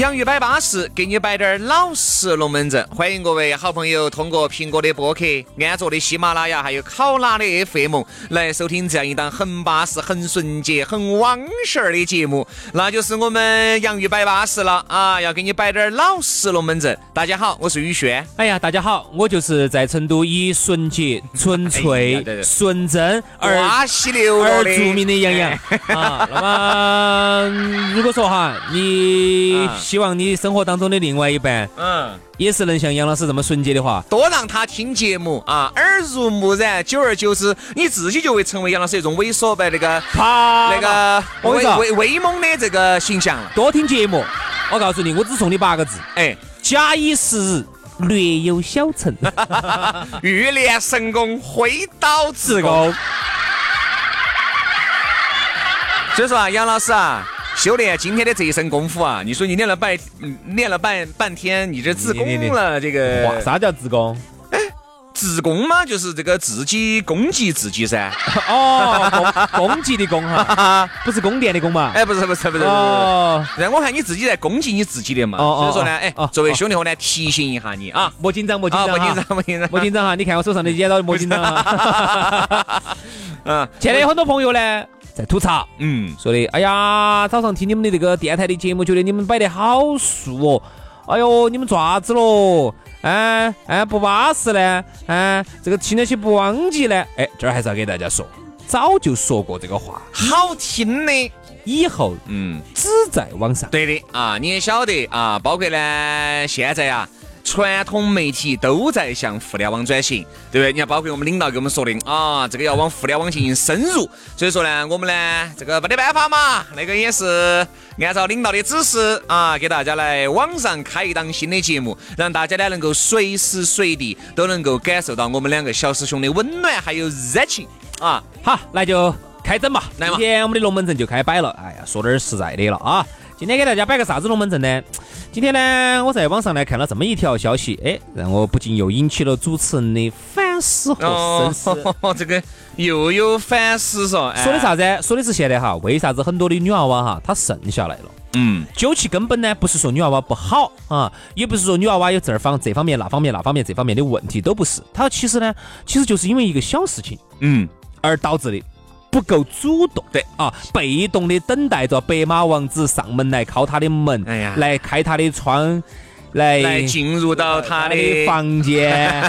[0.00, 2.82] 洋芋摆巴适，给你摆点儿老实龙门阵。
[2.88, 5.26] 欢迎各位好朋友通过苹果的播客、
[5.60, 8.00] 安卓的喜马拉雅，还有考拉的 FM
[8.30, 15.20] 来收听这样一档很巴适、很纯洁、很网事儿的节目，那就是我们洋芋摆巴适了啊！
[15.20, 16.98] 要给你摆点儿老实龙门阵。
[17.12, 18.26] 大家好，我是宇轩。
[18.36, 25.50] 哎呀，大家好，我就是在成都以纯洁、纯粹、纯真而瓜西流而著名的杨洋
[25.88, 26.26] 啊。
[26.32, 43.50] 那么，如果说哈，你希望你生活当中的另外一半，嗯，也是能像杨老师这么纯洁的话，多让他听节目啊，耳濡目染，久而久之，你自己就会成为杨老师一种猥琐呗那个啪那个威威威猛的这个形象了。
[43.52, 44.24] 多听节目。
[44.70, 47.64] 我告诉你，我只送你八个字：哎，假以时日，
[48.06, 49.12] 略有小成。
[50.22, 52.62] 欲练神功，挥刀自。
[52.62, 52.94] 宫。
[56.14, 62.88] 所以说啊，杨老师啊，修炼今天的这一身功夫啊，你说你练了半嗯练了半半天，你这自宫了这
[63.24, 64.16] 哇，个啥叫自宫？
[65.12, 68.10] 自宫嘛，就是这个自己攻击自己噻。
[68.48, 71.92] 哦，攻攻击的攻哈， 不是宫殿的宫嘛？
[71.94, 72.64] 哎，不是不是不是不是。
[72.64, 80.14] 哦，让我看你自己在攻击你自己的嘛，哦哦所以说呢，哎哦，作为兄弟伙呢，提醒一下你啊，莫紧张，莫紧啊，张，莫紧张，莫紧张，莫紧张哈！
[80.14, 82.66] 你看我手上的剪刀，莫紧张哈。
[83.44, 84.84] 嗯现在有很多朋友呢
[85.20, 90.62] 在吐槽，嗯，说的，哎呀，早上听你们的这个电台的节目，觉得你们摆得好素哦。
[91.06, 92.74] 哎呦，你们爪子喽？
[93.02, 94.82] 哎哎，不巴适呢？
[95.06, 97.04] 哎，这个听了起不忘记呢？
[97.18, 98.26] 哎，这儿还是要给大家说，
[98.66, 101.32] 早就说过这个话，好听的，
[101.64, 103.68] 以后嗯，只在网上。
[103.68, 107.06] 对的啊，你也晓得啊，包括呢，现在呀。
[107.42, 110.72] 传统媒体都在向互联网转型，对不对？
[110.72, 114.08] 你看，包括我们领导给我们说的啊，这个要往互联网进行深入。
[114.36, 117.66] 所以说呢，我们呢，这个没得办法嘛，那个也是
[118.00, 127.66] 按照领导的指示啊，给大家来网上开一档新的节目，让大家呢能够随时随地都能够感受到我们两个小师兄的温暖还有热情
[128.00, 128.22] 啊。
[128.42, 129.84] 好，那就开整吧。
[129.98, 131.50] 来嘛今天我们的龙门阵就开摆了。
[131.58, 133.04] 哎呀，说点儿实在的了啊。
[133.40, 134.82] 今天给大家摆个啥子龙门阵呢？
[135.32, 141.94] 今天呢，我在网上呢看了这么一条消息，哎，让我不禁又引起了主持人的反思和深思。
[142.02, 142.42] 哦， 这个
[142.76, 144.60] 又有反思说，哎说的？
[144.60, 144.82] 啥子？
[145.02, 148.10] 说的是现在哈，为啥子很多的女娃娃哈她剩下来了？
[148.34, 154.82] 嗯，究其根本呢，不是说女娃娃不好啊，也不是说女娃娃有这儿方这方面那方面那方面这方面的问题，都不是。
[154.92, 155.54] 她其实呢，
[155.86, 157.66] 其实就是因为一个小事情，嗯，
[158.02, 158.62] 而导致的。
[159.10, 164.54] 不够主动，对啊，被动的等待着白马王子上门来敲他的门，哎呀。
[164.56, 165.82] 来开他的窗，
[166.32, 169.20] 来来进入到他的房间，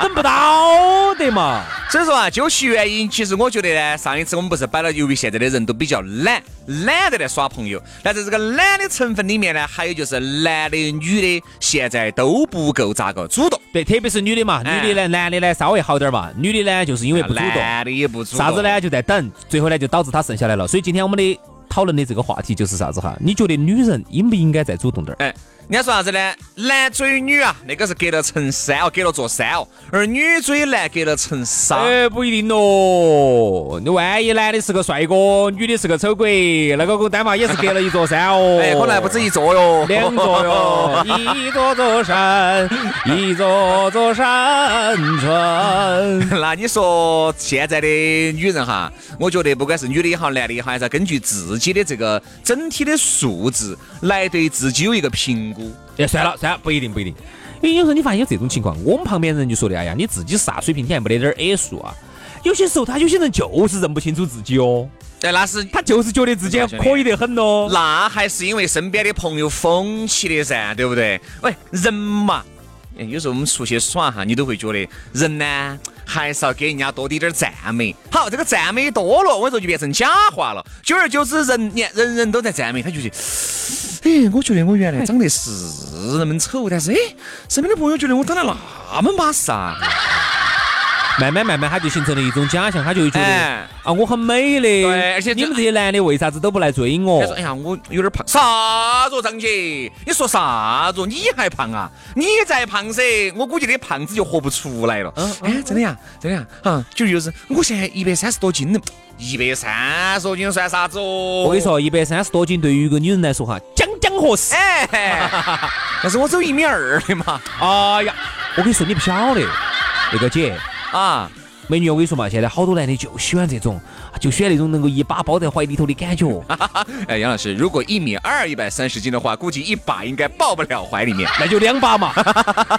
[0.00, 1.64] 等 不到的嘛。
[1.90, 7.82] 所以说啊，究其原因，其实我觉得呢，上一次我们不是摆了，由于现在的人都比较懒，懒得来耍朋友。
[8.02, 18.62] 但在这个懒的成分里面呢，还有就是男的、女的现在都不够咋个主动，对，特别是女的嘛，哎女的呢，男的呢稍微好点儿嘛，女的呢就是因为不主动，男的也不主动，啥子？
[18.62, 18.80] 呢？
[18.80, 19.76] 就在等，最后呢？
[19.76, 20.68] 就导致他剩下来了。
[20.68, 23.16] 所以今天我们的讨论的这个话题就是啥子哈？
[23.18, 25.24] 你觉得女人应不应该再主动点儿？
[25.24, 25.34] 哎，
[25.70, 26.18] 人家说啥子呢？
[26.56, 31.76] 男追女啊，那个是隔了层山哦，隔了座山哦，而女追男隔了层纱。
[31.76, 33.78] 哎，不一定咯。
[33.80, 38.58] 你万一男的是个帅哥，女的是个丑鬼，那个跟单嘛也是隔了一座山哦。
[38.60, 41.04] 哎，可能还不止一座哟，两座哟，
[41.36, 42.68] 一座座山，
[43.06, 46.18] 一座座山川。
[46.40, 55.59] 那你说现在的女人哈，我觉得不管是女的也好，男的也好，还是要根据自己的这个整体的素质来对自己有一个评估。
[55.98, 57.14] 哎，算了算了，不一定不一定。
[57.62, 61.94] 因为有时候你发现有这种情况，我们旁边人就说的，哎呀，你自己啥水平，你还没得点儿矮数啊。
[62.42, 64.88] 有些时候，他有些人就是认不清楚自己哦，
[65.20, 67.68] 哎，那是他就是觉得自己可以得很哦。
[67.70, 71.20] 那还是因为身边的朋友风起的噻，对不对？
[71.42, 72.42] 喂，人嘛，
[72.98, 77.94] 哎有时候我们出去耍哈，你都会觉得人呢还是要给人家多滴点儿赞美。
[78.10, 80.64] 好，这个赞美多了，我跟你说就变成假话了。
[80.82, 83.16] 久而久之，人你看人人都在赞美，他就觉得，
[84.02, 85.50] 哎，我觉得我原来长得是
[86.18, 86.96] 那么丑，但是哎，
[87.48, 89.76] 身边的朋友觉得我长得那么巴适啊。
[91.20, 97.26] 慢慢慢慢他就形成了一种假象，他就会觉得哎啊我很美的，对而且你们这些男的为啥子都不来追我他？
[97.26, 98.26] 说：“哎呀，我有点胖。
[98.26, 99.90] 啥子哦，张姐？
[100.06, 101.06] 你说啥子哦？
[101.06, 101.90] 你还胖啊？
[102.14, 103.02] 你再胖噻，
[103.36, 105.12] 我估计那胖子就活不出来了。
[105.16, 108.80] 嗯哎，真的呀，真的呀，啊，就就是我现在一百三十多斤了，
[109.18, 111.44] 一百三十多斤算啥子哦？
[111.44, 114.54] 我跟你，说，一百三十多斤对于一个女人来说哈，将将合适。
[114.54, 115.28] 哎，
[116.02, 118.14] 但是我走一米二的嘛，哎呀，
[118.56, 119.42] 我跟你说，你不晓得，
[120.12, 120.56] 那个姐，
[120.92, 121.30] 啊，
[121.68, 123.80] 美女，我跟你说嘛，现在好多男的就喜欢这种，
[124.20, 126.26] 就喜欢那种能够一把抱在怀里头的感觉。
[127.06, 131.30] 哎，杨老师，如果一米二一百三十斤的话，估计一把应该抱不了怀里面。
[131.38, 132.12] 那就两把嘛。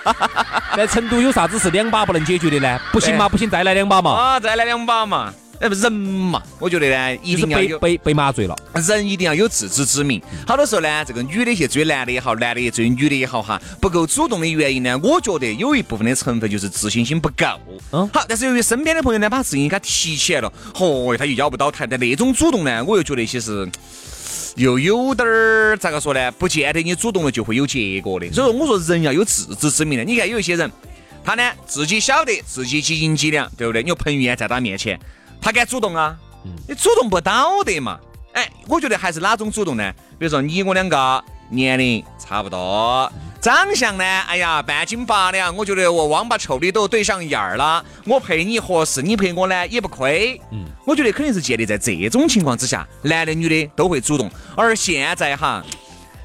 [0.75, 2.79] 在成都有啥子是两把不能解决的呢？
[2.91, 4.11] 不行嘛，不行，再来两把嘛。
[4.11, 5.33] 啊，再来两把嘛。
[5.61, 8.55] 哎，不人嘛，我觉得呢，一就是定要有被被被麻醉了。
[8.87, 10.21] 人一定要有自知之明。
[10.47, 17.45] 好多时候呢，这个女的去追男的也好，男的也追女的也好，哈，不够主动的原因呢，我觉得有一部分的成分就是自信心不够。
[17.91, 21.85] 嗯好，但是由于身边的朋友呢，把自信心给他提起来了，嚯，他又要不到台。
[21.85, 23.69] 但那种主动呢，我又觉得其实。
[24.57, 26.29] 又有点儿咋个说呢？
[26.33, 28.29] 不见得你主动了就会有结果的。
[28.33, 30.03] 所以说，我说人要有自知之明的。
[30.03, 30.69] 你看有一些人，
[31.23, 33.81] 他呢自己晓得自己几斤几两，对不对？
[33.81, 34.99] 你说彭于晏在他面前，
[35.41, 36.15] 他敢主动啊？
[36.67, 37.99] 你主动不到的嘛。
[38.33, 39.91] 哎，我觉得还是哪种主动呢？
[40.17, 43.11] 比如说你我两个年龄差不多，
[43.41, 50.39] 长相呢，哎呀半斤八两，我觉得我王八臭的都对上眼儿了，我配你合适，你配我呢也不亏。
[50.51, 54.31] 嗯，我觉得肯定是建立在这种情况之下，男的女的都会主动。
[54.55, 55.61] 而现在哈，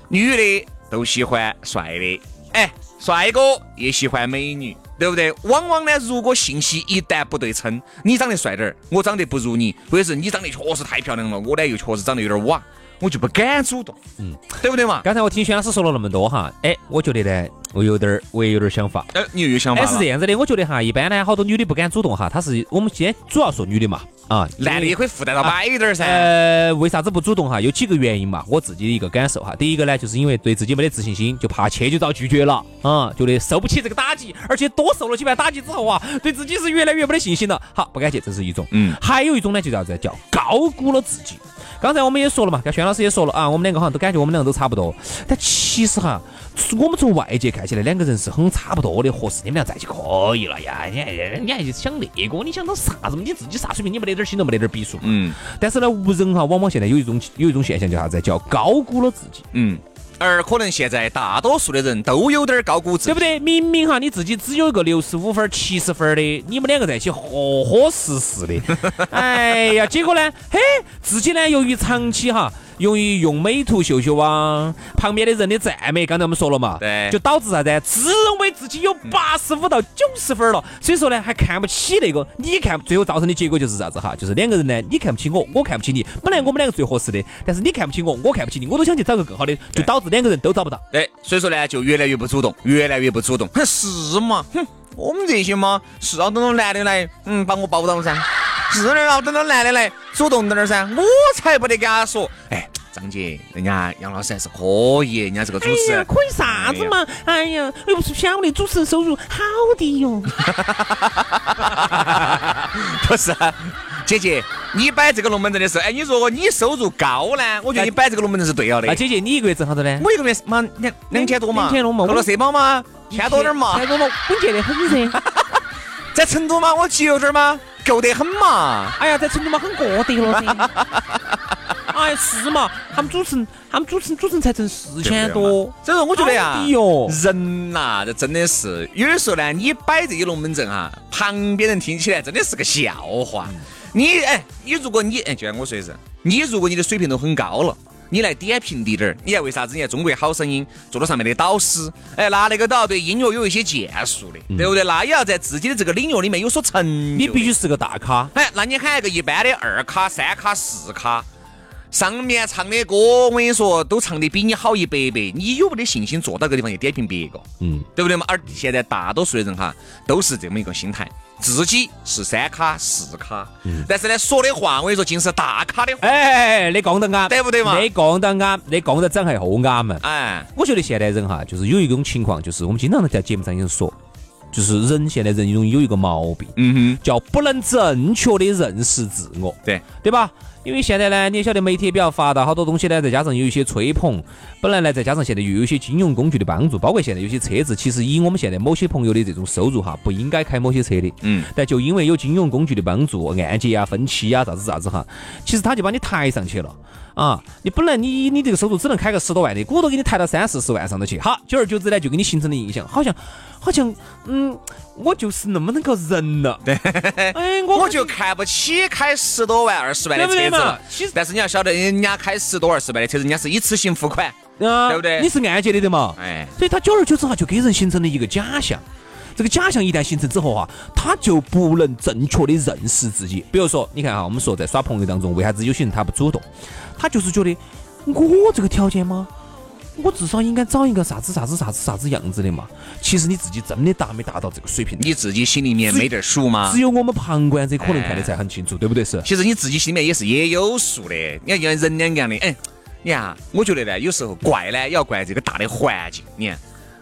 [0.08, 2.20] 女的都喜欢帅的，
[2.52, 2.70] 哎，
[3.00, 5.32] 帅哥也喜欢美女，对不对？
[5.42, 12.62] 往往呢，如果信息一旦不对称，你长得帅点儿，我长得不如你，或者是你长得确实太漂亮了，我呢又确实长得有点瓦，
[12.98, 15.00] 我就不敢主动，嗯，对不对嘛？
[15.04, 19.04] 刚才我听轩老师说了那么多哈，哎，我觉得呢，我有点儿，我也有点儿想法。
[19.12, 26.06] 哎，你又有想法哎，是这样子的，我觉得哈，一般呢，好多女的不敢主动哈，她是我们今天主要说女的嘛，啊，男的也可以附带到摆一点儿噻。
[26.06, 27.60] 呃，为啥子不主动哈？
[27.60, 29.54] 有几个原因嘛，我自己的一个感受哈。
[29.54, 37.60] 第一个呢，就是因为对自己没得自信心，就怕去就遭拒绝了啊、觉得受不起这个打击，而且多受了几番打击之后啊，对自己是越来越没得信心了。
[37.74, 38.66] 好，不敢去，这是一种。
[38.70, 39.98] 嗯还有一种呢，就叫啥子？
[39.98, 41.36] 叫高估了自己。
[41.80, 44.94] 刚才我们也说了嘛，跟轩老师也说了啊，我们两个好像都感觉我们两个都差不多，
[45.26, 46.20] 但其实哈，
[46.78, 50.84] 我们从外界看起来两个人是很差不多的，合适，你们俩在一起可以了呀。
[50.90, 52.44] 你还你还想那个？
[52.44, 53.22] 你想到啥子嘛？
[53.24, 53.92] 你自己啥水平？
[53.92, 54.98] 你没得点心都没得点儿逼数。
[55.02, 58.20] 嗯但是呢，无人哈，往往现在有一种有一种现象叫啥子？
[58.20, 59.78] 叫高估了自己，嗯，
[60.18, 63.38] 而可能现在大多数的人都有点儿高估自己，对不对？
[63.38, 68.60] 明明哈，你自己只有一个六十五分、七十分的，你们两个在一起合合适适的，
[69.10, 70.58] 哎呀，结果呢，嘿，
[71.02, 72.52] 自己呢，由于长期哈。
[72.78, 77.80] 由于用美图秀秀啊，旁边的人的赞美，刚才我们说了嘛，对就导致啥子？
[77.82, 84.14] 自认为自己有八十五到九十分了，所以说呢，还看不起那个，你看，最后造成的结果就是啥子哈？
[84.16, 90.80] 就是两个人呢，你看不起我，我看不起你，本来我们两个最合适的，但是你看不起我，我看不起你，我都想去找个更好的，就导致两个人都找不到。
[90.92, 93.48] 对，所以说呢，就越来越不主动，越来越不主动。
[93.54, 94.44] 哼，是嘛？
[94.52, 98.14] 哼，我们这些嘛，是要等到男的来，嗯，把我包到噻。
[98.82, 101.02] 是的，要等到男的来主动点儿噻，我
[101.36, 102.30] 才不得跟他说。
[102.50, 106.04] 哎，张姐，人家杨老师还是可以，人家这个主持人。
[106.04, 107.06] 可以啥子嘛？
[107.24, 109.42] 哎呀，又不是晓得主持人收入好
[109.78, 110.22] 低哟。
[113.08, 113.34] 不是，
[114.04, 114.42] 姐姐，
[114.74, 118.94] 你摆这个龙门阵的时候，哎，你如果你收入高呢，我觉得你摆这个龙门阵是对了的啊，。
[118.94, 120.00] 姐姐，你一个月挣好多呢？
[120.04, 123.86] 我一个月嘛两两千多嘛，两千多嘛扣了社保嘛，千多点儿嘛千。
[123.86, 125.22] 多嘛，稳健得很噻。
[126.14, 128.92] 在成都吗，我节约点儿嘛，够得很嘛。
[128.98, 130.70] 哎呀，在成都嘛很过得了噻。
[131.96, 132.70] 哎，是嘛？
[132.94, 136.58] 他们主持人，他们主持人主持人才挣四千多，所以说，我觉得呀
[137.22, 142.92] 人呐，这真的是有的时候呢，你摆这些龙门阵哈，旁边人听起来真的是个笑
[143.24, 143.48] 话。
[143.94, 147.74] 你哎，你如果你哎，就像我说的是，你如果你的水平都很高了。
[148.08, 149.74] 你来点评滴点儿，你看为啥子？
[149.74, 154.84] 你看中国好声音做到上面的导师，哎，那那个都要对音乐有一些建树的，对不对？
[154.84, 156.88] 那也要在自己的这个领域里面有所成就。
[156.88, 158.28] 你必须是个大咖。
[158.34, 161.24] 哎，那你喊一个一般的二咖、三咖、四咖，
[161.90, 167.40] 上面唱的歌，我跟你说，都唱的比你好一百倍，你有没得信心坐到这个地方去点评别个？
[167.60, 168.24] 嗯，对不对嘛？
[168.28, 169.74] 而现在大多数的人哈，
[170.06, 173.46] 都是这么一个心态，自己是三咖、四咖，
[173.86, 176.08] 但是呢，说的话我跟你说，尽是大咖的话。
[176.08, 177.78] 哎，那讲得啱，对不对嘛？
[177.78, 179.98] 那讲得啱，那讲得真係好啱啊！
[180.02, 183.92] 哎，我觉得现代人哈，就是有一种情况，就是我们经常在节目上有人说，
[184.56, 190.32] 就是人现在人容易有一个毛病，嗯哼叫不能正确的认识自我，对对吧？
[190.64, 194.18] 因为现在呢，你也晓得媒体比较发达，好多东西呢，再加上有一些吹捧，
[194.62, 205.06] 本来呢，再加上现在又有一些金融工具的帮助，包括现在有些车子，其实以我们现在某些朋友的这种收入哈，不应该开某些车的，嗯，但就因为有金融工具的帮助，按揭啊、分期啊、啥子啥子哈，
[205.44, 206.74] 其实他就把你抬上去了。
[207.16, 213.14] 啊，你本来你你这个收入只能开个十多万的，鼓捣给你抬到三四十万上头去，好，久而久之呢，就给你形成了印象，好像
[213.58, 213.90] 好像
[214.26, 214.54] 嗯，
[214.96, 216.60] 我就是那么那个人了。
[216.62, 216.74] 对，
[217.32, 220.78] 哎， 我我就看不起开十多万、二十万的车子了。
[220.90, 224.26] 其实但是你要晓得，人家开十多二十万的车子，人家是一次性付款。
[224.60, 226.14] 啊，对不对你是按揭的的嘛？
[226.18, 228.78] 哎，所以他久而久之哈，就给人形成了一个假象。
[229.36, 233.44] 这个假象一旦形成之后啊，他就不能正确的认识自己。
[233.52, 236.40] 比如说，你看哈，我们说在耍朋友当中，为啥子有些人他不主动？
[236.98, 237.54] 他就是觉得
[238.06, 239.28] 我这个条件吗？
[240.02, 242.68] 我至少应该找一个啥子啥子啥子啥子样子的嘛。
[243.00, 244.98] 其实你自己真的达没达到这个水平？
[245.00, 246.80] 你自己心里面没点数吗只？
[246.80, 249.02] 有我们旁观者可能看得才很清楚，对不对？
[249.02, 249.22] 是。
[249.24, 251.14] 其实你自己心里面也是也有数的。
[251.44, 252.54] 你看，像人两个样的，哎，
[253.02, 256.22] 你看，我觉得呢，有时候怪呢，也要怪这个大的环境。
[256.36, 256.58] 你看，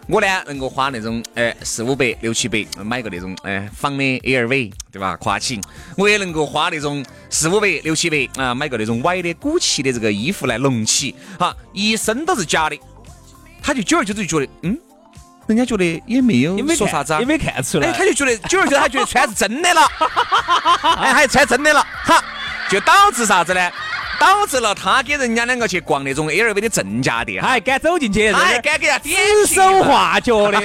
[0.07, 5.15] 我呢能够花那种哎四五百、六七百买个那种哎仿的 LV，对吧？
[5.17, 5.59] 跨起，
[5.97, 12.79] 我也能够花那种四五百、六七百啊买个那种歪的古奇的这个衣服来隆起，哈，一身都是假的。
[13.63, 14.77] 他就久而久之就觉得，嗯，
[15.47, 17.25] 人家觉得也没有也没说啥子啊也。
[17.25, 17.87] 没看出来。
[17.87, 19.81] 哎，他就觉得久而久之，他觉得穿是真的了，
[21.01, 22.23] 哎，还穿真的了，哈，
[22.69, 23.71] 就导致啥子呢？
[24.25, 29.15] 导致了他给人家两个去逛那种 LV 的正价店，他还敢走进去，他还敢给他点
[29.45, 30.59] 指手画脚的，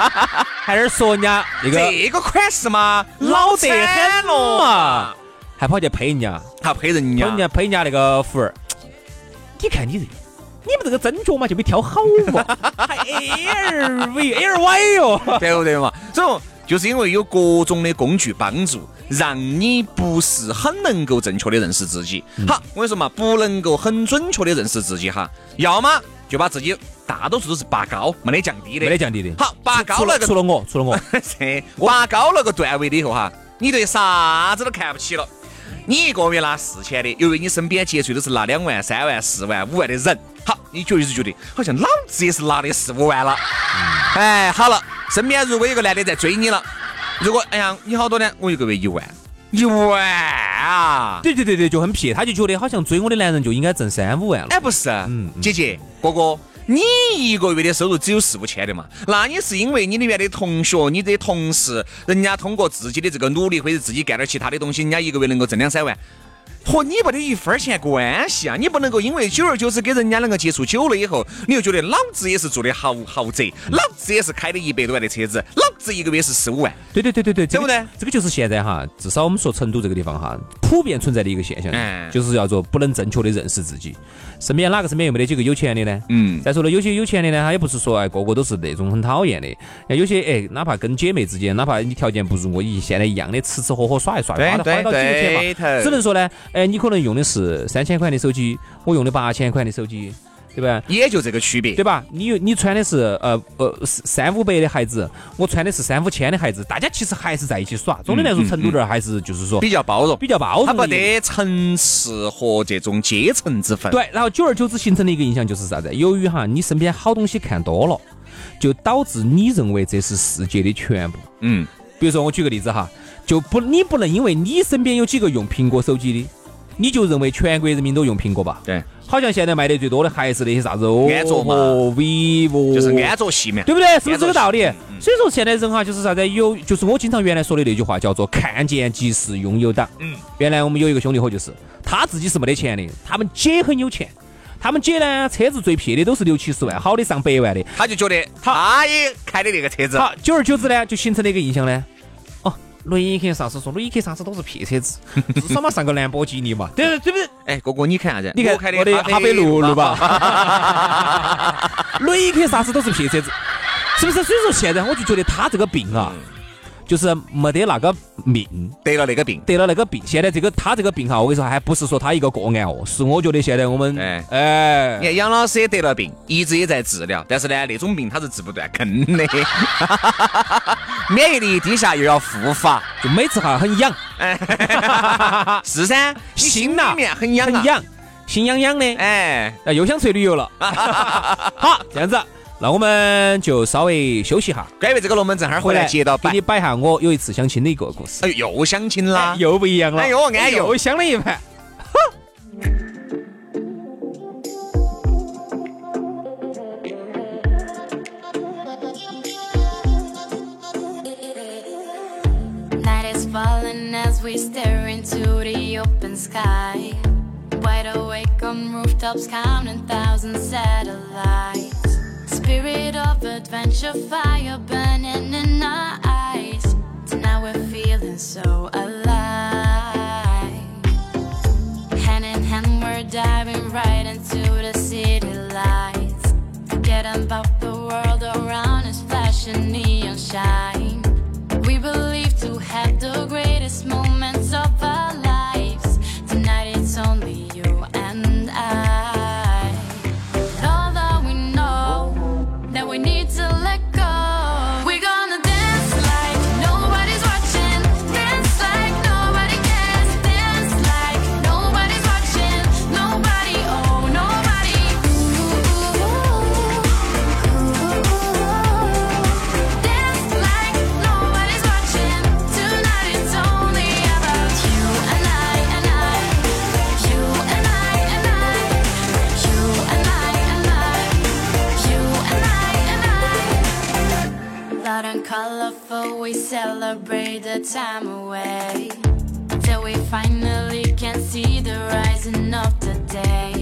[0.64, 5.14] 还在说人家那个这个款式嘛，老得很了嘛，，
[5.58, 7.26] 还跑去陪人家，还配人家。
[7.26, 8.54] 人家陪人家那个服儿。
[9.60, 12.00] 你看你这，你们这个针脚嘛就没挑好
[12.32, 12.42] 嘛，
[12.78, 15.20] 还 LV LY 哟。
[15.38, 15.92] 对不对嘛？
[16.14, 22.24] 这种就是因为有各种的工具帮助，让你不是很能够正确的认识自己。
[22.48, 25.88] 好，我跟你说嘛，不能够很准确的认识自己哈，要么
[26.28, 26.76] 就把自己
[27.06, 29.30] 大多数都是拔高，没得降低的，没得降低的。
[29.38, 30.98] 好，拔高除了个除了我，除了我，
[31.38, 35.28] 这拔高了个段位了以后哈，你对啥子都看不起了。
[35.84, 43.36] 你一个月拿四千的，由于你身边接触都是拿两万、三万、四万、五万的人，好，你就一直觉得好像老子也是拿的四五万了。
[44.14, 46.62] 哎，好了，身边如果有个男的在追你了，
[47.24, 48.28] 如果哎呀你好多呢？
[48.38, 49.02] 我一个月一万，
[49.52, 51.20] 一万啊！
[51.22, 54.48] 对对对对，就很撇，他就觉得好像追我的男人就应该挣三五万了。
[54.50, 56.36] 哎，不是，嗯姐姐哥哥，
[56.66, 56.80] 你
[57.16, 58.86] 一个月的收入只有四五千的嘛？
[59.06, 65.96] 那你是因为你里面的同学、你的同事，人家通过自己的这个努力或者自己干点其他的东西，人家一个月能够挣两三万。
[66.64, 68.56] 和你没得一分钱关系啊！
[68.56, 76.72] 你不能够因为久而久之跟人家两个接触久了以后，你就觉得老子也是做的豪豪宅，老子也是开的一百多万的车子，老子一个月是四五万。
[76.92, 83.96] 对对对对对，这个对不对这个就是现在哈，至少我们说成都这个地方哈，普遍存在的一个现象，嗯就是叫做不能正确的认识自己。
[84.42, 86.02] 身边哪个身边又没得几个有钱的呢？
[86.08, 89.46] 嗯再说了，有些有钱的呢，他也不是说哎个个都是那种很讨厌的，
[89.88, 95.82] 那有些哎，哪怕跟姐妹之间，哪怕你条件不如我，一现在一样的吃吃喝喝耍一耍，对花到花到几个钱对头嘛。
[95.84, 100.12] 只能说呢，哎，你可能用的是三千块的手机，我用的八千块的手机，
[100.54, 100.82] 对吧？
[100.88, 101.74] 也就这个区别。
[101.74, 102.04] 对吧？
[102.10, 108.00] 你有你穿的是呃呃三五百的鞋子，我穿的是三五千的鞋子，大家其实还是在一起耍。
[108.04, 110.72] 总的来说，成都这儿还是就是说比较包容，比较包容它。
[110.72, 113.90] 不得城市和这种阶层之分。
[113.92, 115.92] 对，然后久而久之形成的一个印象就是啥子？
[115.94, 118.00] 由于哈你身边好东西看多了，
[118.60, 121.18] 就导致你认为这是世界的全部。
[121.40, 121.66] 嗯，
[121.98, 122.88] 比如说我举个例子哈，
[123.24, 126.28] 就不你不能因为你身边有几个用苹果手机的，
[126.76, 128.60] 你就认为全国人民都用苹果吧？
[128.64, 128.82] 对，
[129.12, 131.54] 好像现在卖的最多的还是那些啥子安卓嘛、
[131.94, 133.62] vivo，就是安卓系嘛。
[133.66, 133.86] 对不对？
[133.96, 134.62] 是不是这个道理？
[134.98, 139.86] 所以说现在人哈，就是啥子有，就是我经常原来说的那句话，叫做看见即是拥有党。
[139.98, 141.52] 嗯，原来我们有一个兄弟伙，就是
[141.82, 144.08] 他自己是没得钱的，他们姐很有钱，
[144.58, 147.62] 他们姐呢车子最撇的都是六七十万，好的上百万的。
[147.76, 151.84] 他就觉得他也开的那个车子，好，久而久之呢，就形成了一个印象呢。
[152.84, 154.98] 哦，雷克萨斯说雷克萨斯都是撇车子，
[155.34, 157.28] 至少嘛上个兰博基尼嘛，对对不对？
[157.46, 158.32] 哎，哥哥你看啥子？
[158.34, 159.94] 你看我开我的哈飞路路吧？
[159.94, 161.70] 吧，
[162.00, 163.30] 雷克萨斯都是撇车子，
[163.98, 164.24] 是不是？
[164.24, 166.12] 所以说现在我就觉得他这个病啊，
[166.86, 168.46] 就是没得那个命。
[168.84, 174.24] 得了那个病，得了那个病，现在这个他这个病哈，我跟你说，还不是说他一个个案哦，是我觉得现在我们哎。
[174.30, 174.98] 哎。
[175.00, 179.26] 你看杨老师也得了病，一直也在治疗，但是呢，那种病他是治不断根的，
[181.14, 183.94] 免疫力低下又要复发，就每次哈很痒，
[185.64, 187.82] 是噻，心里面很痒啊，很痒，
[188.26, 190.50] 心痒痒的，哎，哎，又想出去旅游了。
[191.56, 192.18] 好，这样子，
[192.62, 196.40] 那我们就稍微休息哈，关于这个龙门阵，哈儿回来接到摆给你。
[196.40, 199.34] 摆下我有一次相亲的一个故事，哎呦，又相亲啦！
[199.36, 201.40] 又不一样了，哎呦安逸又相了一盘。
[213.94, 216.94] As we stare into the open sky.
[217.62, 221.81] Wide awake on rooftops, counting thousand satellites.
[222.42, 226.74] Spirit of adventure, fire burning in our eyes.
[227.06, 229.14] Tonight we're feeling so alive.
[232.02, 236.34] Hand in hand, we're diving right into the city lights.
[236.66, 241.00] Forgetting about the world around us, flashing neon shine.
[241.64, 244.91] We believe to have the greatest moments of our
[286.92, 288.90] celebrate the time away.
[289.62, 293.61] Till we finally can see the rising of the day.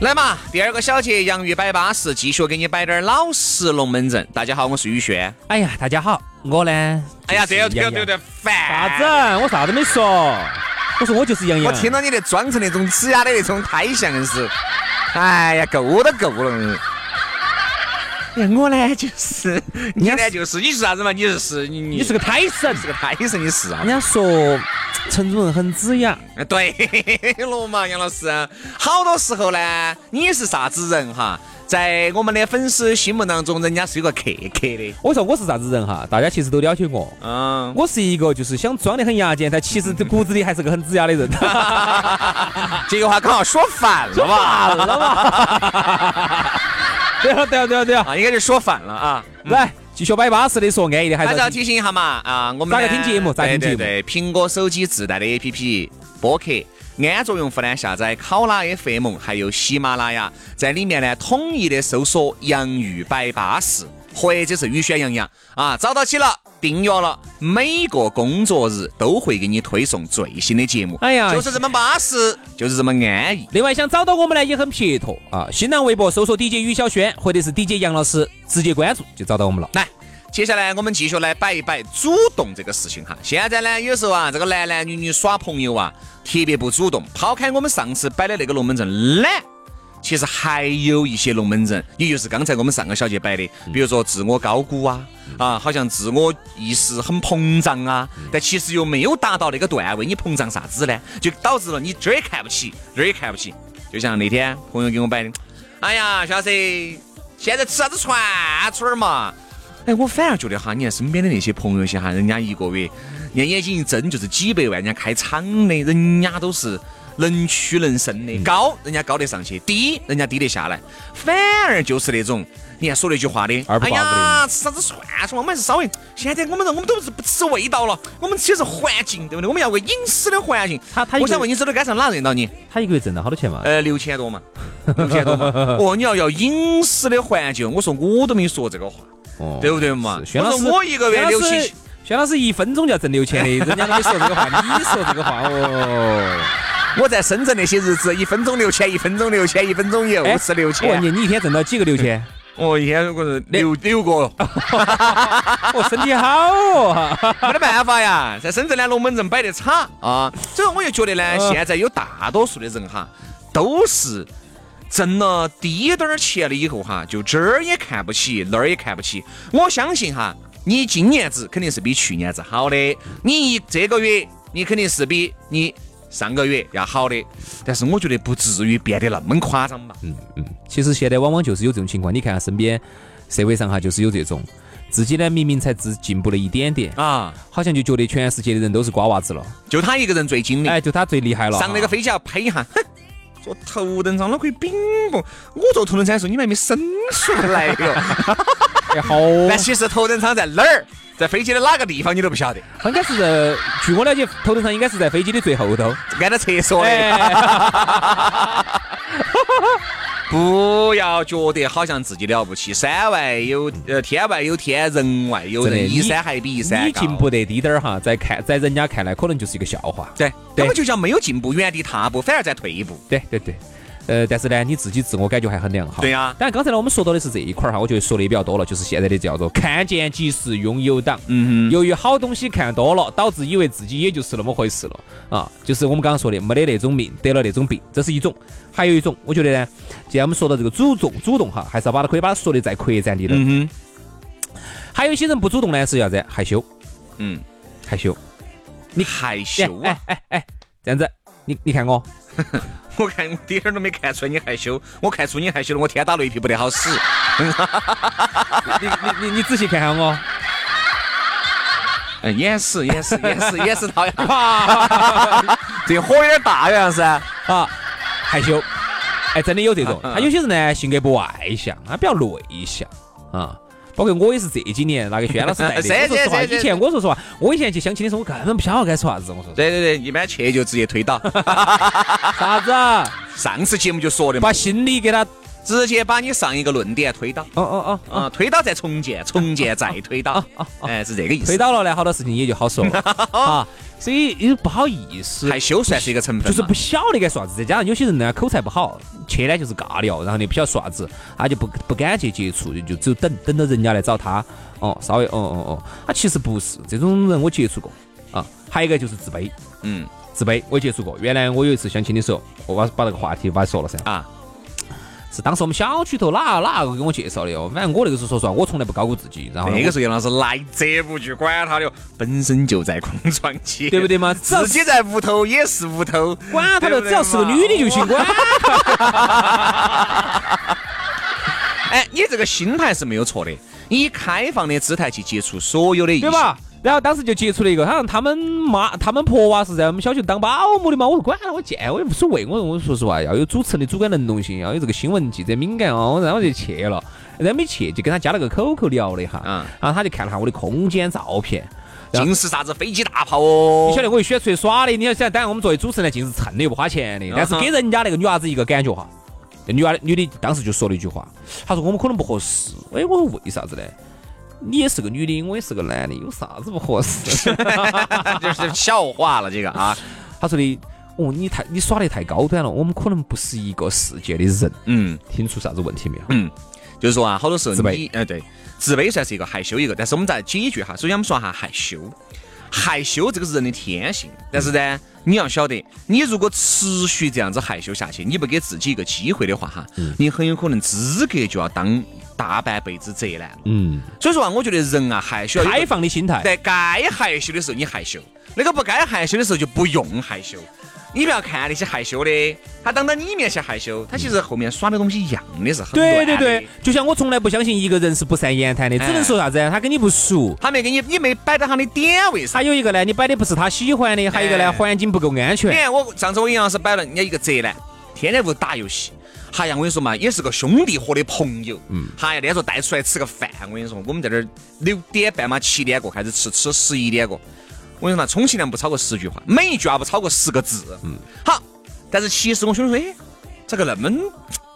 [0.00, 4.26] 来嘛，第二个小节洋芋摆巴适，继续给你摆点儿老实龙门阵。
[4.32, 5.32] 大家好，我是宇轩。
[5.48, 7.04] 哎呀，大家好，我呢？
[7.26, 9.42] 哎呀，对就是杨洋了对对，烦啥子？
[9.42, 10.34] 我啥都没说，
[11.00, 11.70] 我说我就是杨洋。
[11.70, 14.48] 我听到你那装成那种呲牙的那种，胎像是。
[15.12, 16.78] 哎呀，够都够了。
[18.36, 19.60] 哎我呢就是，
[19.94, 21.10] 你呢就是，你是啥子嘛？
[21.12, 22.74] 你是你你你是个胎神。
[22.76, 23.88] 是个胎神，你是啊人？
[23.88, 24.22] 家说
[25.10, 26.72] 陈主任很子雅，哎对
[27.38, 28.28] 了嘛， 杨老师，
[28.78, 31.38] 好多时候呢，你是啥子人哈？
[31.66, 34.92] 在我们的粉丝心目当中，人家是有个客客的。
[35.02, 36.04] 我说我是啥子人哈？
[36.10, 37.12] 大家其实都了解我。
[37.22, 41.28] 嗯，我是一个就是想装的很牙尖，但其实骨子里还是个很子牙的人。
[42.88, 44.74] 这句话刚好说反了吧？
[47.22, 49.24] 对了对了对了对了，啊，应该是说反了啊。
[49.44, 56.52] 来继续摆巴适的说安逸的，还还是要是要提醒一下嘛，啊，我们咋个听节目咋听节目对对对，苹果手机自带的 APP 播客
[57.02, 66.39] 安卓用户呢下载考拉 FM，还有喜马拉雅，在里面呢统一的搜索“洋芋摆巴士”或者是“雨轩洋洋”啊，找到起了。
[66.60, 70.98] 订阅了，每个工作日都会给你推送最新的节目。
[71.00, 73.46] 哎呀就是这么巴适，就是这么安逸。
[73.52, 79.70] 另外想找到我们呢也很撇脱啊，新浪微博搜索 DJ 于小轩或者是 DJ 杨老师，直接关注就找到我们了。
[79.72, 79.88] 来，
[80.30, 83.16] 接下来我们继续来摆一摆主动这个事情哈。
[83.22, 85.92] 现在呢，有时候啊，这个男男女女耍朋友啊，
[86.24, 87.02] 特别不主动。
[87.14, 89.42] 抛开我们上次摆的那个龙门阵懒，
[90.02, 95.06] 其实还有一些龙门阵，也就是刚才我们上个小节摆的，比如说自我高估啊，
[95.38, 100.98] 啊，好像自我意识很膨胀啊，但其实又没有达到那个段位，你膨胀啥子呢？
[101.20, 103.54] 就导致了你这儿也看不起，那儿也看不起。
[103.92, 105.30] 就像那天朋友给我摆的，
[105.80, 106.50] 哎呀，小子，
[107.36, 108.16] 现在吃啥子串
[108.72, 109.34] 串儿嘛？
[109.86, 112.88] 哎，我反而觉得哈，你看身边的那些朋友些哈，人家一个月，
[113.34, 116.78] 人家眼睛一睁就是几百万，人家开厂的，人家都是
[117.20, 120.80] 能屈能伸的，高人家高得上去，低人家低得下来，
[121.14, 121.36] 反
[121.68, 122.44] 而就是那种。
[122.82, 125.38] 你看说那句话的，哎呀，吃啥子串串？
[125.38, 129.48] 我们还是稍微，现在我们人我们都是不吃味道了，我们吃的是环境，对不对？
[129.48, 130.80] 我们要为饮食的环境。
[130.94, 132.48] 他他我想问你，走到街上哪认到你？
[132.72, 133.60] 他一个月挣了好多钱嘛？
[133.64, 134.40] 呃，六千多嘛，
[134.96, 135.52] 六千多嘛。
[135.78, 139.00] 哦，你要要饮食的环境，我说我都没说这个话，
[139.40, 140.18] 哦对不对嘛？
[140.18, 141.70] 我说我一个月六七千。
[142.02, 146.40] 轩老师一分钟就要挣六千的，人家跟你说这个话，你说这个话哦。
[146.98, 151.14] 我在深圳那些日子，一分钟六千，一分钟六千，一分钟又是六千我问千。
[151.14, 152.22] 你，你一天挣到几个六千？
[152.56, 154.10] 我一天如果是六六个，
[155.72, 157.16] 我，身体好哦。
[157.42, 163.08] 没得办法呀，在深圳呢龙门阵摆得差啊，所以我就觉得呢，现在有大多数的人哈，
[163.52, 164.26] 都是
[164.90, 169.24] 挣了低点儿钱了以后哈，就这儿也看不起，那儿也看不起。
[169.52, 172.76] 我相信哈，你今年子肯定是比去年子好的，
[173.22, 175.74] 你一这个月你肯定是比你
[176.10, 177.24] 上个月要好的，
[177.64, 179.94] 但是我觉得不至于变得那么夸张吧。
[180.02, 182.78] 嗯嗯，其实现在往往就是有这种情况，你看身边
[183.28, 184.42] 社会上哈，就是有这种
[184.90, 190.70] 自己呢明明才只进步了一点点，啊，好像就觉得全世界的人都是瓜娃子了，就他一个人最精明。
[190.70, 191.58] 哎，就他最厉害了。
[191.58, 192.84] 上那个飞机要拍一下，哼，
[193.42, 194.72] 坐头等舱那可以冰
[195.12, 195.18] 不？
[195.54, 196.76] 我坐头等舱的时候你们还没生
[197.12, 197.76] 出来哟。
[198.94, 199.14] 哎好，
[199.48, 200.84] 但其实头等舱在哪儿？
[201.16, 205.94] 在飞机的哪个地方你都不晓得，应该是在，据我了解，头等舱应该是在飞机的最后头。
[206.18, 206.88] 挨到厕所的。
[206.88, 208.64] 哎，
[210.30, 216.86] 不要觉得好像自己了不起，山外有呃天外有天，人外有人，一你山还比一山高。
[216.86, 220.08] 你进步得低点儿哈，在看在人家看来可能就是一个笑话。
[220.16, 222.98] 对，根本就叫没有进步，原地踏步，反而在退步。
[223.10, 223.54] 对对对，
[224.10, 226.02] 呃，但是呢，你自己自我感觉还很良好。
[226.02, 231.16] 对呀当然刚才呢，我们说到的是这一块儿哈，我觉得说的也比较多了，就是现在的叫做看见即是拥有党。
[231.28, 238.34] 嗯哼由于好东西看多了，导致以为自己也就是那么回事了啊，就是我们刚刚说的没得那种命，得了那种病，这是一种。
[238.72, 239.68] 还有一种，我觉得呢，
[240.08, 243.30] 既然我们说到这个主动，主动哈，还是要把它可以把它说的再扩展点点。
[243.32, 243.68] 嗯
[244.92, 246.22] 还有一些人不主动呢，是啥子？
[246.28, 246.62] 害羞，
[247.18, 247.38] 嗯，
[247.86, 248.16] 害羞。
[248.92, 250.00] 你害羞哎啊！
[250.06, 250.46] 哎哎，
[250.82, 251.08] 这样子，
[251.44, 252.02] 你你看我，
[252.96, 256.90] 我看我一点儿都没看出来你害羞，我看出你害羞了，我天打雷劈不得好使。
[258.80, 260.16] 你你你你仔细看下我，
[262.22, 267.20] 嗯， 掩饰掩饰掩饰掩饰讨厌，啊这火有点大样噻。
[267.46, 267.66] 啊，
[268.22, 268.62] 害羞。
[269.34, 270.00] 哎，真的有这种。
[270.02, 272.88] 他有些人呢，性格不外向，他比较内向
[273.32, 273.56] 啊。
[273.94, 275.82] 包括我也是这几年那个轩老师带的。
[276.08, 279.32] 说实话，以前我说实话，我以前去相亲的时候，我根本不晓得该说啥子。
[279.32, 281.20] 我说对对对，一般去就直接推倒。
[282.38, 283.04] 啥子啊？
[283.36, 285.26] 上次节目就说的嘛把，心理给他，
[285.64, 287.42] 直接把你上一个论点推倒。
[287.54, 290.42] 哦哦哦，啊，推倒再重建，重建再推倒，
[290.82, 291.56] 哎，是这个意思推。
[291.58, 293.00] 倒了呢，好多事情也就好说了
[293.32, 293.66] 啊。
[294.00, 304.44] 所以又不好意思，害羞算是一个成分，就是不晓得该说啥子，再加上有些人呢口才不好，去呢就是尬聊，然后呢不晓得说啥子，他就不不敢去接触，就就只有等等到人家来找他，
[304.78, 307.92] 哦，稍微哦哦哦，他其实不是这种人，我接触过
[308.32, 308.44] 啊。
[308.70, 309.50] 还有一个就是自卑，
[309.82, 311.18] 嗯自卑我接触过。
[311.20, 314.26] 原来我有一次相亲的时候，我把把那个话题把它说了噻，啊，
[315.32, 324.34] 是当时我们小区头哪哪个给我介绍的哦，反正我那个时候说实话，我从来不高估自己，然后那个时候杨老师来者不拒，管他的，本身就在空窗期，对不对嘛？
[324.34, 328.26] 自己在屋头也是屋头，管他的，只要是个女的就行，管
[331.90, 333.52] 哎，你这个心态是没有错的，
[333.88, 336.58] 以开放的姿态去接触所有的异性，对吧？
[336.82, 340.48] 然后当时就接触了一个，好像他们妈、他们婆娃是在我们小区当保
[340.82, 341.06] 姆的嘛。
[341.06, 342.46] 我说管了，我见我也无所谓。
[342.46, 346.20] 我说我说实话，要有主持人的主观能动性，要有这个新闻记者敏感哦。
[346.22, 347.02] 然后我就去了，
[347.38, 351.68] 然后没去就跟他加了个 QQ 聊了一下，嗯然后他就看了下我的空间照片，
[352.12, 353.88] 尽是啥子飞机大炮哦。
[353.90, 359.06] 你晓得我又喜欢出去耍的，你要想，当然我们作为主持人呢，尽是蹭的又不花钱的，但是给人家那个女娃子一个感觉哈，
[359.66, 361.28] 那女娃女的当时就说了一句话，
[361.66, 363.82] 她说我们可能不合适，哎，我说为啥子呢？
[364.60, 367.24] 你也是个女的，我也是个男的，有啥子不合适？
[368.40, 369.96] 就是笑话了这个啊，
[370.40, 370.78] 他说的，
[371.16, 374.72] 哦，你太你耍的太高端了，我们可能不是一个世界的人。
[374.84, 376.24] 嗯听出啥子问题没有？
[376.28, 376.50] 嗯，
[376.98, 378.42] 就是说啊，好多时候自卑你，呃，对，
[378.78, 382.00] 自卑算是一个害羞一个，但是我们再解决哈，首先我们说哈害羞，
[382.70, 392.02] 害羞这个是人的天性，但是呢，你要晓得，你如果持续这样子害羞下去，你不给自己一个机会的话哈，你很有可能资格就要当
[392.36, 393.58] 大半辈子宅男了。
[393.64, 396.40] 嗯，所以说啊，我觉得人啊，害羞要开放的心态。
[396.42, 398.20] 在该害羞的时候你害羞，
[398.54, 400.58] 那个不该害羞的时候就不用害羞。
[401.12, 409.58] 你不要看那些害羞的，他当到你面前害羞，他其实后面耍的东西一样的是很对对对，就像我从来不相信一个人是不善言谈的，只能说啥子？
[409.70, 410.56] 他跟你不熟。
[410.60, 412.54] 他没跟你，你没摆到他的点位上。
[412.54, 415.72] 还有一个呢，你摆的不是他喜欢的，还有一个呢，哎环境不够安你全。
[415.72, 417.74] 看我上次我跟杨老师摆了人家一个宅男，
[418.14, 419.10] 天天屋打游戏。
[419.56, 421.80] 哎呀，我跟你说嘛，也是个兄弟伙的朋友。
[421.88, 424.46] 嗯，哎呀，那时候带出来吃个饭，我跟你说，我们在这儿
[424.78, 427.40] 六点半嘛，七点过开始吃，吃十一点过。
[428.00, 430.98] 我跟你说嘛，充其量不超过十句话，每一句话不超过十个字。
[431.04, 431.62] 嗯，好。
[432.10, 433.14] 但是其实我兄弟说，哎，
[433.68, 434.10] 咋个那么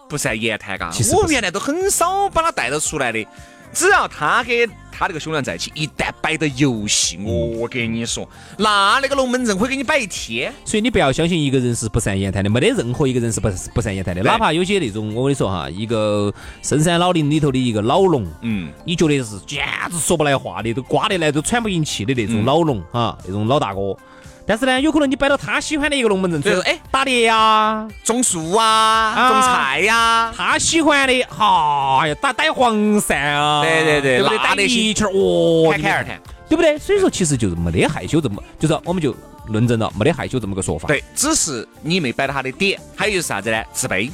[0.09, 0.93] 不善言谈嘎？
[1.13, 3.27] 我原来都很少把他带到出来的。
[3.75, 10.53] 只要他跟他那个兄弟在一起，一旦摆到游戏，我跟你说，那那个龙门阵会给你摆一天。
[10.65, 14.23] 所以你不要相信一个人是不善言谈的，没得任何一个人是不不善言谈的。
[14.23, 16.33] 哪怕有些那种，我跟你说哈，一个
[16.63, 23.97] 深山老林里头的一个老龙，嗯，你觉得是简直说不来话的，都刮得来都喘不进气的那种老龙啊，那种老大哥。
[24.47, 34.39] 但是呢，有可能你摆到他喜欢的一个龙门阵，对哎打猎呀，种树啊，种菜呀、他喜欢的，哈呀，打逮黄鳝啊，对对对对不对？
[34.39, 36.21] 逮那那些一圈儿，哦，侃侃而谈。
[36.47, 36.79] 对不对？
[36.79, 40.87] 所以说，其实就是没得害羞这么，就是我们就论证了没得害羞这么个说法。
[40.87, 42.79] 对，只是你没摆到他的点。
[42.95, 43.65] 还有就是啥子呢？
[43.73, 44.11] 自卑，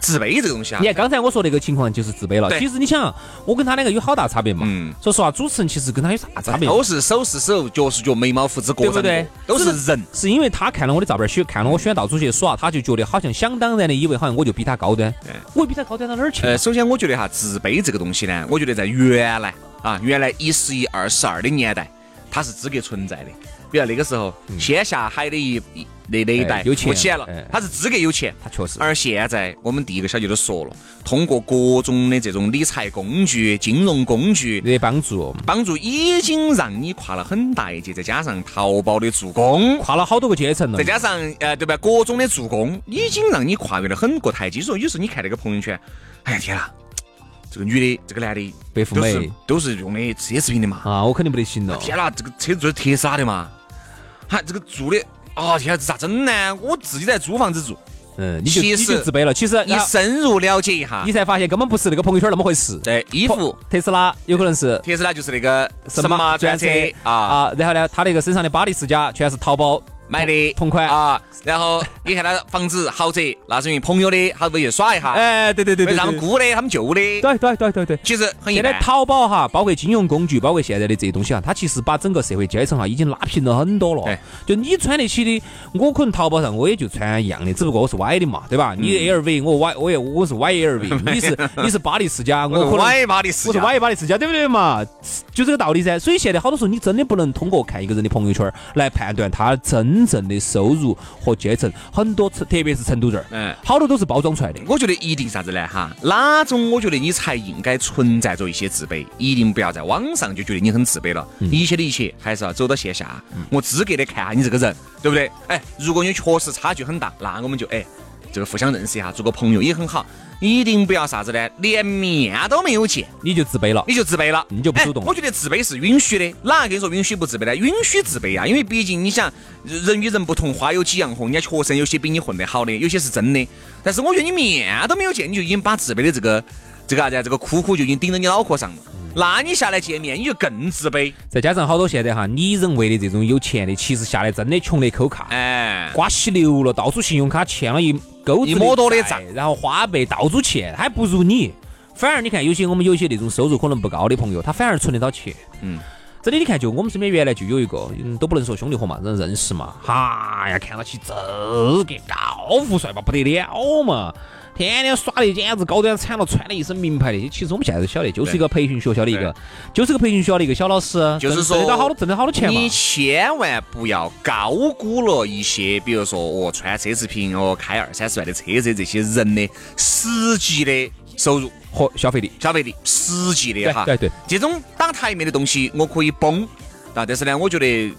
[0.00, 2.48] 自卑这个东西啊你，看刚才我说那个情况就是自卑了。
[2.48, 4.62] 对其实你想，我跟他两个有好大差别嘛？
[4.66, 6.68] 嗯说实话，主持人其实跟他有啥差别？
[6.68, 10.02] 都是手是手，脚是脚，眉毛胡子各长对不对，都是人。
[10.12, 15.12] 是因为他看了我的照片，选看了我喜欢到处去耍，他就觉得好像想当然的以为好像我就比他高端。
[15.54, 16.46] 我比他高端到哪儿去？
[16.46, 21.90] 呃，首先我觉得哈，自卑这个东西呢，我觉得在原来啊，原来一十一、二十二的年代，
[22.30, 23.30] 它是资格存在的。
[23.70, 28.34] 比如那个时候，先下海的一一那那一代有钱富起来了哎，他是资格有钱。
[28.42, 28.78] 他确实。
[28.80, 40.82] 而现在，我们第一个小姐都说了，通过各种的这种理财工具、金融工具，的帮助，帮助已经让你跨了很大一截，再加上淘宝的助攻，跨了好多个阶层了再。
[40.82, 44.60] 加上呃对吧，各种的助攻，已经让你跨越了很多台阶。
[44.60, 45.78] 所以有时候你看那个朋友圈，
[46.24, 46.68] 哎呀天哪，
[47.52, 50.80] 这个女的，这个男的，白富美都是用的奢侈品的嘛。
[50.84, 51.76] 啊，我肯定不得行了。
[51.76, 53.48] 天哪，这个车子就是特斯拉的嘛，
[54.30, 56.54] 哈，这个住的，啊天啊，这咋整呢？
[56.62, 57.76] 我自己在租房子住，
[58.16, 59.34] 嗯，你就你其实就自卑了。
[59.34, 62.78] 其实你深入了解一下你，才发现根本不是那个朋友圈那么回事。
[62.78, 63.56] 对衣服。
[63.68, 66.66] 特斯拉有可能是特斯拉就是那个什么专车
[67.02, 70.86] 啊，啊，然后呢，他那个身上的巴黎世家全是淘宝买的同款。
[70.88, 77.98] 啊，然后你看他房子豪宅，那是因为朋友的，他回去耍一下，哎，对对对对，让他们姑的，他们舅的，对对对对对。
[78.02, 78.78] 其实很现在。
[78.80, 84.18] 淘宝哈，包括金融工具，包括现在的这些东西哈，它其实把整个社会阶层哈已经拉平了很多了对。
[84.46, 85.42] 就你穿得起的，
[85.74, 88.74] 我可能淘宝上我也就穿一样的，只不过我是歪的嘛，对吧？
[88.76, 94.82] 你 LV 我 Y 我也我是 YLV， 你是你是巴黎世家， 我可能歪巴黎世我是家，Y 巴黎世家，对不对嘛？
[95.34, 95.98] 就这个道理噻。
[95.98, 104.60] 所以现在好多时候你真的不能通过看一个人的朋友圈来判断他真正的收入和阶层，很多特别是成都人儿，嗯好多都是包装出来的。
[104.66, 105.66] 我觉得一定啥子呢？
[105.66, 111.26] 哈，哪种我觉得你才应该存在着一些自卑，一定不要在网上就觉得你很自卑了。
[111.40, 115.30] 一切的一切还是要走到线下，我资格的看下你这个人，对不对？
[115.48, 117.84] 哎，如果你确实差距很大，那我们就哎，
[118.32, 120.04] 这个互相认识一下，做个朋友也很好。
[120.40, 121.48] 一定不要啥子呢？
[121.58, 123.84] 连面都没有见，你就自卑了。
[123.86, 127.54] 你就自卑了，你就不主动哎我觉得自卑是允许的，哪个跟你说允许不自卑呢？
[127.54, 129.30] 允许自卑啊，因为毕竟你想，
[129.64, 133.46] 人与人不同，花有几样红，人家确实有些比你混得好的，有些是真的。
[133.82, 136.42] 但是我觉得你面都没有见，你就已经把自卑的这个
[136.86, 138.76] 这个啥子啊，这个窟窿就已经顶到你脑壳上了。
[139.14, 141.12] 那你下来见面，你就更自卑。
[141.28, 147.92] 再加上好多现在哈，你认为的这种有钱的，其实下来真的穷得抠卡，哎，瓜稀流了，到处信用卡欠了一
[148.24, 151.52] 钩子一摸多的账，然后花呗到处欠，还不如你。
[151.94, 155.34] 反而你看，有些我们有些那种收入可能不高的朋友，他反而存得到钱。
[155.60, 155.78] 嗯，
[156.22, 164.14] 真的，你看，就我们身边原来就有一个，嗯，都不能说兄弟伙嘛，人认识嘛，哈呀，看到起这个高高富帅嘛，不得了嘛。
[164.68, 167.28] 天天耍的简直高端惨了，穿了一身名牌的。
[167.30, 169.34] 其实我们现在都晓得，就是一个培训学校的一个，
[169.72, 172.68] 就是个培训学校的一个小老师，挣就是说挣得到好多挣得好多钱嘛你。
[172.68, 183.86] 千万不要高估了一些，比如说哦，穿奢侈品哦，开二三十万的车子这些人的实际的收入、和消费力，消费力，实际的哈。
[183.86, 186.46] 对对对，这种打台面的东西我可以崩，
[186.94, 187.90] 啊，但是呢，我觉得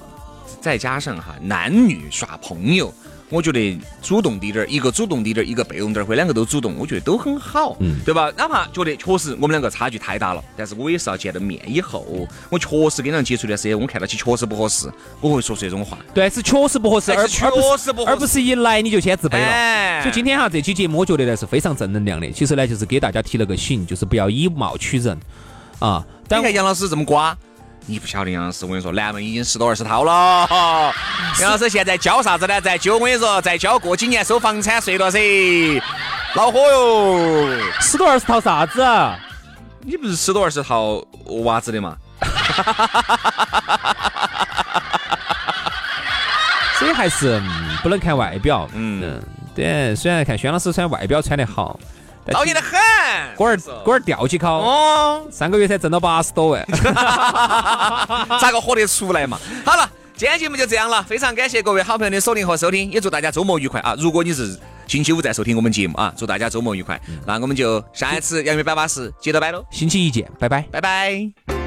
[0.60, 2.94] 再加上哈，男女耍朋友。
[3.32, 8.32] 我觉得主动滴点儿，一个主动滴点儿，一个被动点儿，或者两个都主动，我觉得都很好，嗯对吧？
[8.38, 14.92] 哪怕觉得确实我们两个差距太大了，但是我也是要见了面以后，我确实跟人接触一段时间，我看到起确实不合适，
[15.22, 15.98] 我会说出这种话。
[16.14, 19.46] 对，是确实不合适，而确实不合适而不是一来你就先自卑了。
[19.46, 22.30] 哎所以今天哈这期节目，我觉得呢是非常正能量的。
[22.32, 25.16] 其实呢，就是给大家提了个醒，就是不要以貌取人
[25.80, 26.04] 啊。
[26.28, 27.38] 但你看杨老师这么瓜，
[27.92, 30.48] 你不晓得杨老师，我跟你说，南门已经十多二十套了。
[31.42, 32.62] 杨老师现在交啥子呢？
[32.62, 35.20] 在教我跟你说，在交过几年收房产税了噻，
[36.34, 37.50] 恼火哟！
[37.82, 38.82] 十多二十套啥子？
[39.82, 41.04] 你不是十多二十套
[41.44, 41.98] 袜子的吗？
[46.80, 48.70] 所以还是、嗯不能看外表。
[48.74, 49.22] 嗯嗯，
[49.54, 49.94] 对。
[49.98, 51.86] 虽然看轩老师穿外表穿得好，但
[52.32, 52.80] 讨厌得很。
[53.36, 56.66] 龟儿龟儿吊起烤，哦，上个月才挣到八十多万。
[58.40, 59.40] 咋个活得出来嘛？
[59.66, 63.96] 好了，今天节目就这样了，非常感谢各位好朋友的锁定和收听，也祝大家周末愉快啊！
[63.98, 67.00] 如果你是星期五在收听我们节目啊，祝大家周末愉快。
[67.26, 70.62] 那我们就下一次杨梅摆巴士接着摆喽，星期一见，拜拜。
[70.72, 71.61] 拜拜。